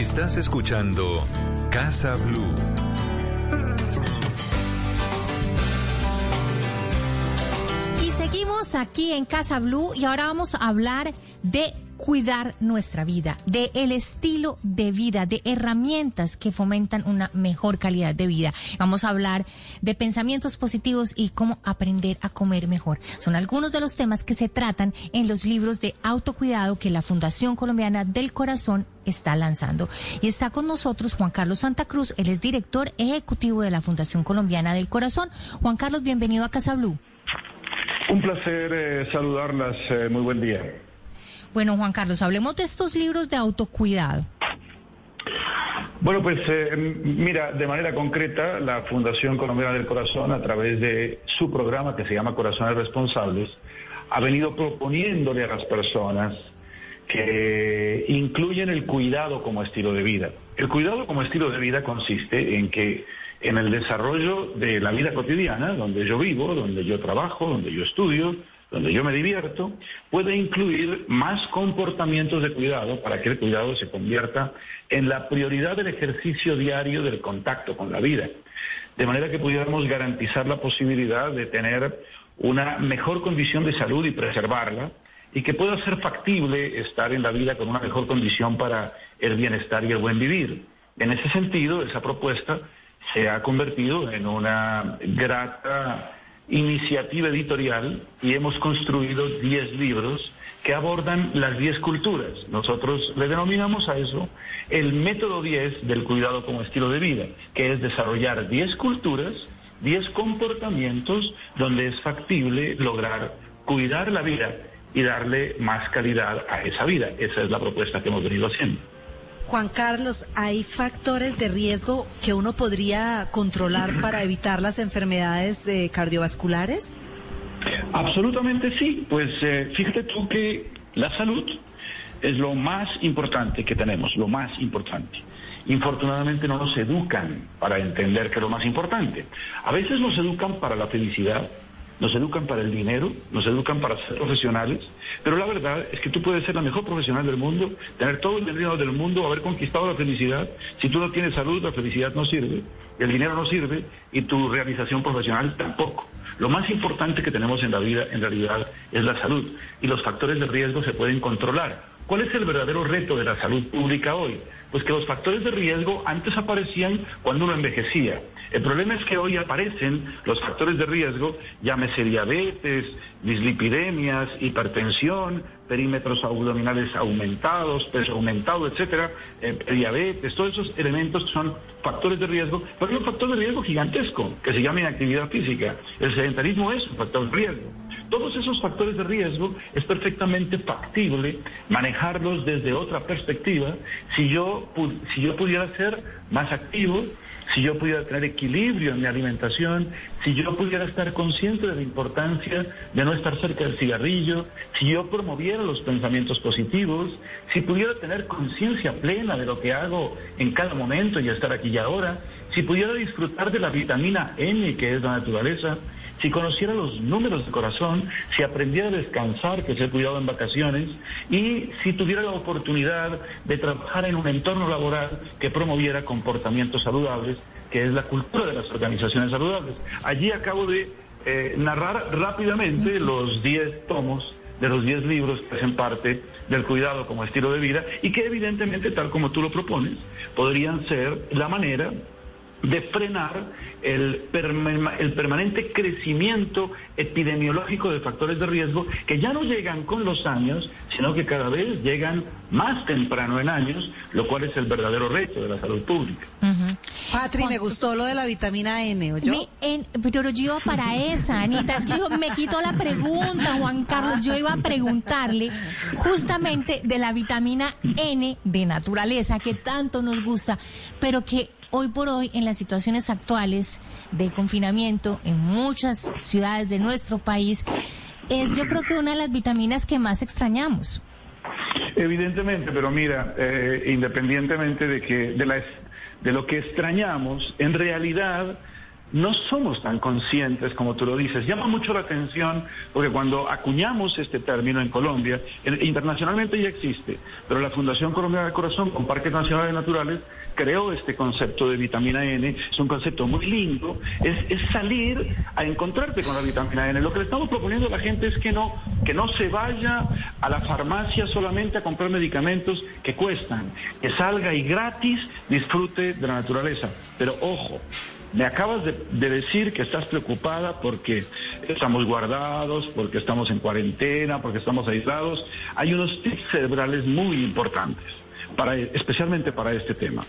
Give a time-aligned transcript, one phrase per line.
[0.00, 1.22] Estás escuchando
[1.70, 2.54] Casa Blue.
[8.02, 11.12] Y seguimos aquí en Casa Blue y ahora vamos a hablar
[11.42, 17.78] de cuidar nuestra vida, de el estilo de vida, de herramientas que fomentan una mejor
[17.78, 18.54] calidad de vida.
[18.78, 19.44] Vamos a hablar
[19.82, 23.00] de pensamientos positivos y cómo aprender a comer mejor.
[23.18, 27.02] Son algunos de los temas que se tratan en los libros de autocuidado que la
[27.02, 29.88] Fundación Colombiana del Corazón está lanzando.
[30.22, 34.24] Y está con nosotros Juan Carlos Santa Cruz, él es director ejecutivo de la Fundación
[34.24, 35.28] Colombiana del Corazón.
[35.60, 36.98] Juan Carlos, bienvenido a Casa Blue.
[38.08, 39.76] Un placer eh, saludarlas.
[39.90, 40.62] Eh, muy buen día.
[41.52, 44.24] Bueno, Juan Carlos, hablemos de estos libros de autocuidado.
[46.00, 51.20] Bueno, pues eh, mira, de manera concreta, la Fundación Colombiana del Corazón, a través de
[51.38, 53.50] su programa que se llama Corazones Responsables,
[54.08, 56.34] ha venido proponiéndole a las personas
[57.06, 60.30] que incluyen el cuidado como estilo de vida.
[60.56, 63.04] El cuidado como estilo de vida consiste en que
[63.40, 67.84] en el desarrollo de la vida cotidiana, donde yo vivo, donde yo trabajo, donde yo
[67.84, 68.36] estudio,
[68.70, 69.72] donde yo me divierto,
[70.10, 74.52] puede incluir más comportamientos de cuidado para que el cuidado se convierta
[74.88, 78.28] en la prioridad del ejercicio diario del contacto con la vida.
[78.96, 82.00] De manera que pudiéramos garantizar la posibilidad de tener
[82.38, 84.90] una mejor condición de salud y preservarla,
[85.32, 89.36] y que pueda ser factible estar en la vida con una mejor condición para el
[89.36, 90.64] bienestar y el buen vivir.
[90.98, 92.58] En ese sentido, esa propuesta
[93.14, 96.19] se ha convertido en una grata
[96.50, 102.32] iniciativa editorial y hemos construido 10 libros que abordan las 10 culturas.
[102.50, 104.28] Nosotros le denominamos a eso
[104.68, 109.48] el método 10 del cuidado como estilo de vida, que es desarrollar 10 culturas,
[109.80, 114.54] 10 comportamientos donde es factible lograr cuidar la vida
[114.92, 117.10] y darle más calidad a esa vida.
[117.18, 118.80] Esa es la propuesta que hemos venido haciendo.
[119.50, 125.90] Juan Carlos, ¿hay factores de riesgo que uno podría controlar para evitar las enfermedades eh,
[125.92, 126.96] cardiovasculares?
[127.92, 129.04] Absolutamente sí.
[129.10, 131.44] Pues eh, fíjate tú que la salud
[132.22, 135.18] es lo más importante que tenemos, lo más importante.
[135.66, 139.26] Infortunadamente no nos educan para entender que es lo más importante.
[139.64, 141.48] A veces nos educan para la felicidad,
[142.00, 144.80] nos educan para el dinero, nos educan para ser profesionales,
[145.22, 148.38] pero la verdad es que tú puedes ser la mejor profesional del mundo, tener todo
[148.38, 150.48] el dinero del mundo, haber conquistado la felicidad.
[150.80, 152.62] Si tú no tienes salud, la felicidad no sirve,
[152.98, 156.08] el dinero no sirve y tu realización profesional tampoco.
[156.38, 159.44] Lo más importante que tenemos en la vida, en realidad, es la salud
[159.80, 161.84] y los factores de riesgo se pueden controlar.
[162.06, 164.40] ¿Cuál es el verdadero reto de la salud pública hoy?
[164.70, 168.20] Pues que los factores de riesgo antes aparecían cuando uno envejecía.
[168.50, 172.86] El problema es que hoy aparecen los factores de riesgo, llámese diabetes,
[173.22, 182.18] dislipidemias, hipertensión, perímetros abdominales aumentados, peso aumentado, etcétera, eh, diabetes, todos esos elementos son factores
[182.18, 185.76] de riesgo, pero hay un factor de riesgo gigantesco que se llama inactividad física.
[186.00, 187.70] El sedentarismo es un factor de riesgo.
[188.08, 191.38] Todos esos factores de riesgo es perfectamente factible
[191.68, 193.76] manejarlos desde otra perspectiva
[194.16, 194.59] si yo,
[195.14, 197.04] si yo pudiera ser más activo,
[197.54, 199.88] si yo pudiera tener equilibrio en mi alimentación,
[200.24, 204.46] si yo pudiera estar consciente de la importancia de no estar cerca del cigarrillo,
[204.78, 207.10] si yo promoviera los pensamientos positivos,
[207.52, 211.70] si pudiera tener conciencia plena de lo que hago en cada momento y estar aquí
[211.70, 212.18] y ahora,
[212.54, 215.78] si pudiera disfrutar de la vitamina N que es la naturaleza,
[216.20, 220.26] si conociera los números de corazón, si aprendiera a descansar, que se he cuidado en
[220.26, 220.88] vacaciones,
[221.30, 227.38] y si tuviera la oportunidad de trabajar en un entorno laboral que promoviera comportamientos saludables,
[227.70, 229.74] que es la cultura de las organizaciones saludables.
[230.04, 230.90] Allí acabo de
[231.24, 237.06] eh, narrar rápidamente los 10 tomos de los 10 libros que hacen parte del cuidado
[237.06, 239.94] como estilo de vida y que evidentemente, tal como tú lo propones,
[240.34, 241.92] podrían ser la manera
[242.62, 243.32] de frenar
[243.82, 250.26] el, el, permanente crecimiento epidemiológico de factores de riesgo que ya no llegan con los
[250.26, 255.08] años, sino que cada vez llegan más temprano en años, lo cual es el verdadero
[255.08, 256.26] reto de la salud pública.
[257.12, 259.32] Patri, me gustó lo de la vitamina N, ¿oyó?
[260.12, 264.36] pero yo iba para esa, Anita, es que me quito la pregunta, Juan Carlos, yo
[264.36, 265.50] iba a preguntarle
[265.96, 270.58] justamente de la vitamina N de naturaleza, que tanto nos gusta,
[270.98, 273.80] pero que hoy por hoy en las situaciones actuales
[274.12, 277.64] de confinamiento en muchas ciudades de nuestro país
[278.28, 281.02] es yo creo que una de las vitaminas que más extrañamos.
[281.96, 285.62] Evidentemente, pero mira, eh, independientemente de que de, la,
[286.22, 288.58] de lo que extrañamos, en realidad
[289.12, 291.46] no somos tan conscientes como tú lo dices.
[291.46, 297.18] Llama mucho la atención porque cuando acuñamos este término en Colombia, internacionalmente ya existe,
[297.48, 300.20] pero la Fundación Colombiana del Corazón con Parques Nacionales Naturales
[300.54, 302.54] creó este concepto de vitamina N.
[302.70, 307.00] Es un concepto muy lindo, es, salir a encontrarte con la vitamina N.
[307.00, 308.74] Lo que le estamos proponiendo a la gente es que no,
[309.04, 310.06] que no se vaya
[310.40, 316.26] a la farmacia solamente a comprar medicamentos que cuestan, que salga y gratis disfrute de
[316.26, 316.90] la naturaleza.
[317.18, 317.80] Pero ojo,
[318.32, 321.24] me acabas de, decir que estás preocupada porque
[321.68, 325.44] estamos guardados, porque estamos en cuarentena, porque estamos aislados.
[325.74, 328.04] Hay unos tips cerebrales muy importantes,
[328.56, 330.24] para, especialmente para este tema.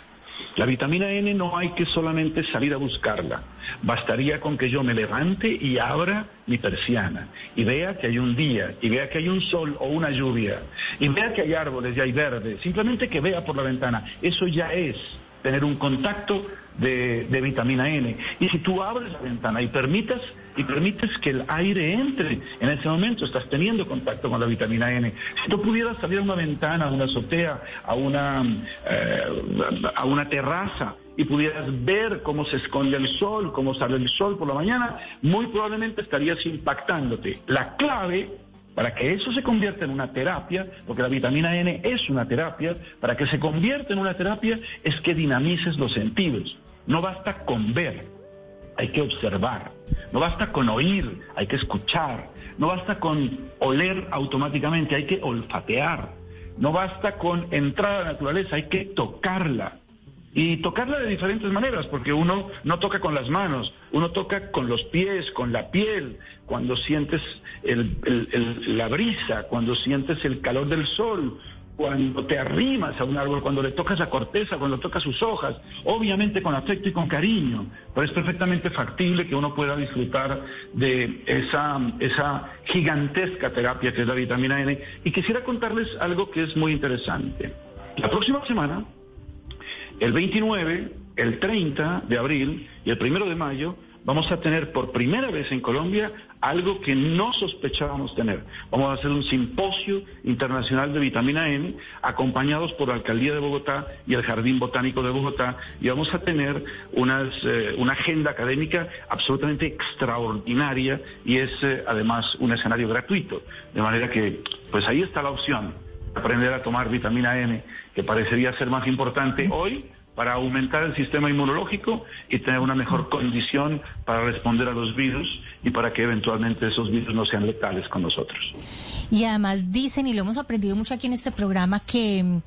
[0.56, 3.44] La vitamina N no hay que solamente salir a buscarla.
[3.84, 8.36] Bastaría con que yo me levante y abra mi persiana y vea que hay un
[8.36, 10.60] día, y vea que hay un sol o una lluvia,
[11.00, 12.58] y vea que hay árboles y hay verde.
[12.64, 14.04] Simplemente que vea por la ventana.
[14.22, 14.98] Eso ya es
[15.42, 16.46] tener un contacto
[16.78, 18.18] de, vitamina N.
[18.40, 20.22] Y si tú abres la ventana y permitas,
[20.58, 24.92] y permites que el aire entre, en ese momento estás teniendo contacto con la vitamina
[24.92, 25.14] N.
[25.44, 28.44] Si tú pudieras salir a una ventana, a una azotea, a una,
[28.88, 34.10] eh, a una terraza y pudieras ver cómo se esconde el sol, cómo sale el
[34.10, 37.40] sol por la mañana, muy probablemente estarías impactándote.
[37.48, 38.30] La clave
[38.76, 42.76] para que eso se convierta en una terapia, porque la vitamina N es una terapia,
[43.00, 46.58] para que se convierta en una terapia es que dinamices los sentidos.
[46.88, 48.06] No basta con ver,
[48.78, 49.72] hay que observar.
[50.12, 52.30] No basta con oír, hay que escuchar.
[52.58, 56.10] No basta con oler automáticamente, hay que olfatear.
[56.58, 59.81] No basta con entrar a la naturaleza, hay que tocarla.
[60.34, 64.70] Y tocarla de diferentes maneras, porque uno no toca con las manos, uno toca con
[64.70, 67.22] los pies, con la piel, cuando sientes
[67.64, 71.38] la brisa, cuando sientes el calor del sol,
[71.76, 75.56] cuando te arrimas a un árbol, cuando le tocas la corteza, cuando tocas sus hojas,
[75.84, 80.44] obviamente con afecto y con cariño, pero es perfectamente factible que uno pueda disfrutar
[80.74, 84.80] de esa, esa gigantesca terapia que es la vitamina N.
[85.04, 87.54] Y quisiera contarles algo que es muy interesante.
[87.98, 88.86] La próxima semana
[90.02, 94.92] el 29, el 30 de abril y el 1 de mayo vamos a tener por
[94.92, 96.12] primera vez en Colombia
[96.42, 98.44] algo que no sospechábamos tener.
[98.72, 103.86] Vamos a hacer un simposio internacional de vitamina N acompañados por la Alcaldía de Bogotá
[104.08, 106.64] y el Jardín Botánico de Bogotá y vamos a tener
[106.96, 113.44] eh, una agenda académica absolutamente extraordinaria y es eh, además un escenario gratuito.
[113.76, 115.76] De manera que, pues ahí está la opción
[116.16, 119.86] aprender a tomar vitamina N, que parecería ser más importante hoy
[120.16, 125.28] para aumentar el sistema inmunológico y tener una mejor condición para responder a los virus
[125.64, 128.54] y para que eventualmente esos virus no sean letales con nosotros.
[129.10, 132.42] Y además dicen, y lo hemos aprendido mucho aquí en este programa, que mm,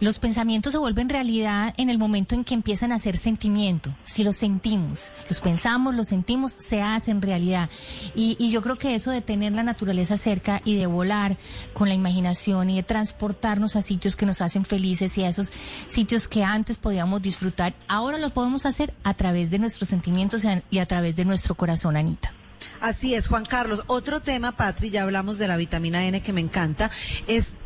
[0.00, 3.94] los pensamientos se vuelven realidad en el momento en que empiezan a ser sentimiento.
[4.04, 7.70] Si los sentimos, los pensamos, los sentimos, se hacen realidad.
[8.14, 11.36] Y, y yo creo que eso de tener la naturaleza cerca y de volar
[11.74, 15.52] con la imaginación y de transportarnos a sitios que nos hacen felices y a esos
[15.86, 20.78] sitios que antes podíamos disfrutar, ahora lo podemos hacer a través de nuestros sentimientos y
[20.78, 22.32] a través de nuestro corazón, Anita.
[22.80, 23.84] Así es, Juan Carlos.
[23.86, 26.90] Otro tema, Patri, ya hablamos de la vitamina N que me encanta,
[27.26, 27.56] es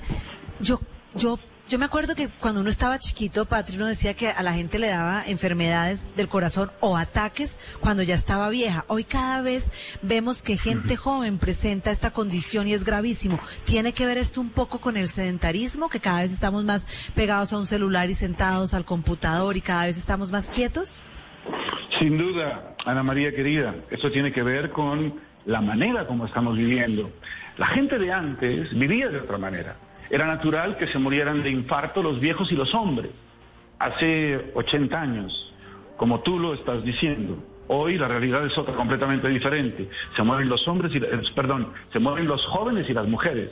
[0.61, 0.81] yo,
[1.14, 4.52] yo yo me acuerdo que cuando uno estaba chiquito, Patri, uno decía que a la
[4.52, 8.84] gente le daba enfermedades del corazón o ataques cuando ya estaba vieja.
[8.88, 9.72] Hoy cada vez
[10.02, 13.41] vemos que gente joven presenta esta condición y es gravísimo.
[13.65, 17.53] ¿Tiene que ver esto un poco con el sedentarismo, que cada vez estamos más pegados
[17.55, 21.03] a un celular y sentados al computador y cada vez estamos más quietos?
[21.98, 25.15] Sin duda, Ana María querida, eso tiene que ver con
[25.46, 27.10] la manera como estamos viviendo.
[27.56, 29.77] La gente de antes vivía de otra manera.
[30.11, 33.11] Era natural que se murieran de infarto los viejos y los hombres.
[33.79, 35.55] Hace 80 años,
[35.96, 37.43] como tú lo estás diciendo.
[37.67, 39.89] Hoy la realidad es otra completamente diferente.
[40.17, 43.51] Se mueren los hombres y eh, perdón, se mueren los jóvenes y las mujeres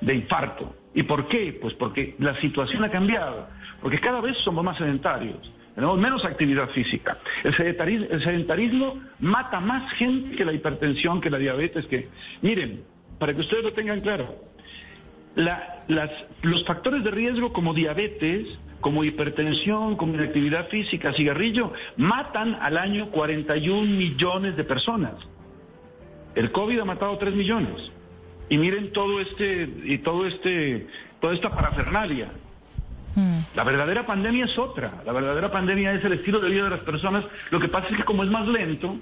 [0.00, 0.74] de infarto.
[0.94, 1.56] ¿Y por qué?
[1.60, 3.48] Pues porque la situación ha cambiado,
[3.80, 5.52] porque cada vez somos más sedentarios.
[5.74, 7.18] Tenemos menos actividad física.
[7.44, 12.08] El sedentarismo, el sedentarismo mata más gente que la hipertensión, que la diabetes, que...
[12.42, 12.84] Miren,
[13.18, 14.34] para que ustedes lo tengan claro,
[15.34, 18.46] los factores de riesgo como diabetes,
[18.80, 25.14] como hipertensión, como inactividad física, cigarrillo, matan al año 41 millones de personas.
[26.34, 27.90] El COVID ha matado 3 millones.
[28.48, 30.86] Y miren todo este, y todo este,
[31.20, 32.28] toda esta parafernalia.
[33.14, 33.40] Hmm.
[33.54, 35.02] La verdadera pandemia es otra.
[35.06, 37.24] La verdadera pandemia es el estilo de vida de las personas.
[37.50, 38.96] Lo que pasa es que como es más lento,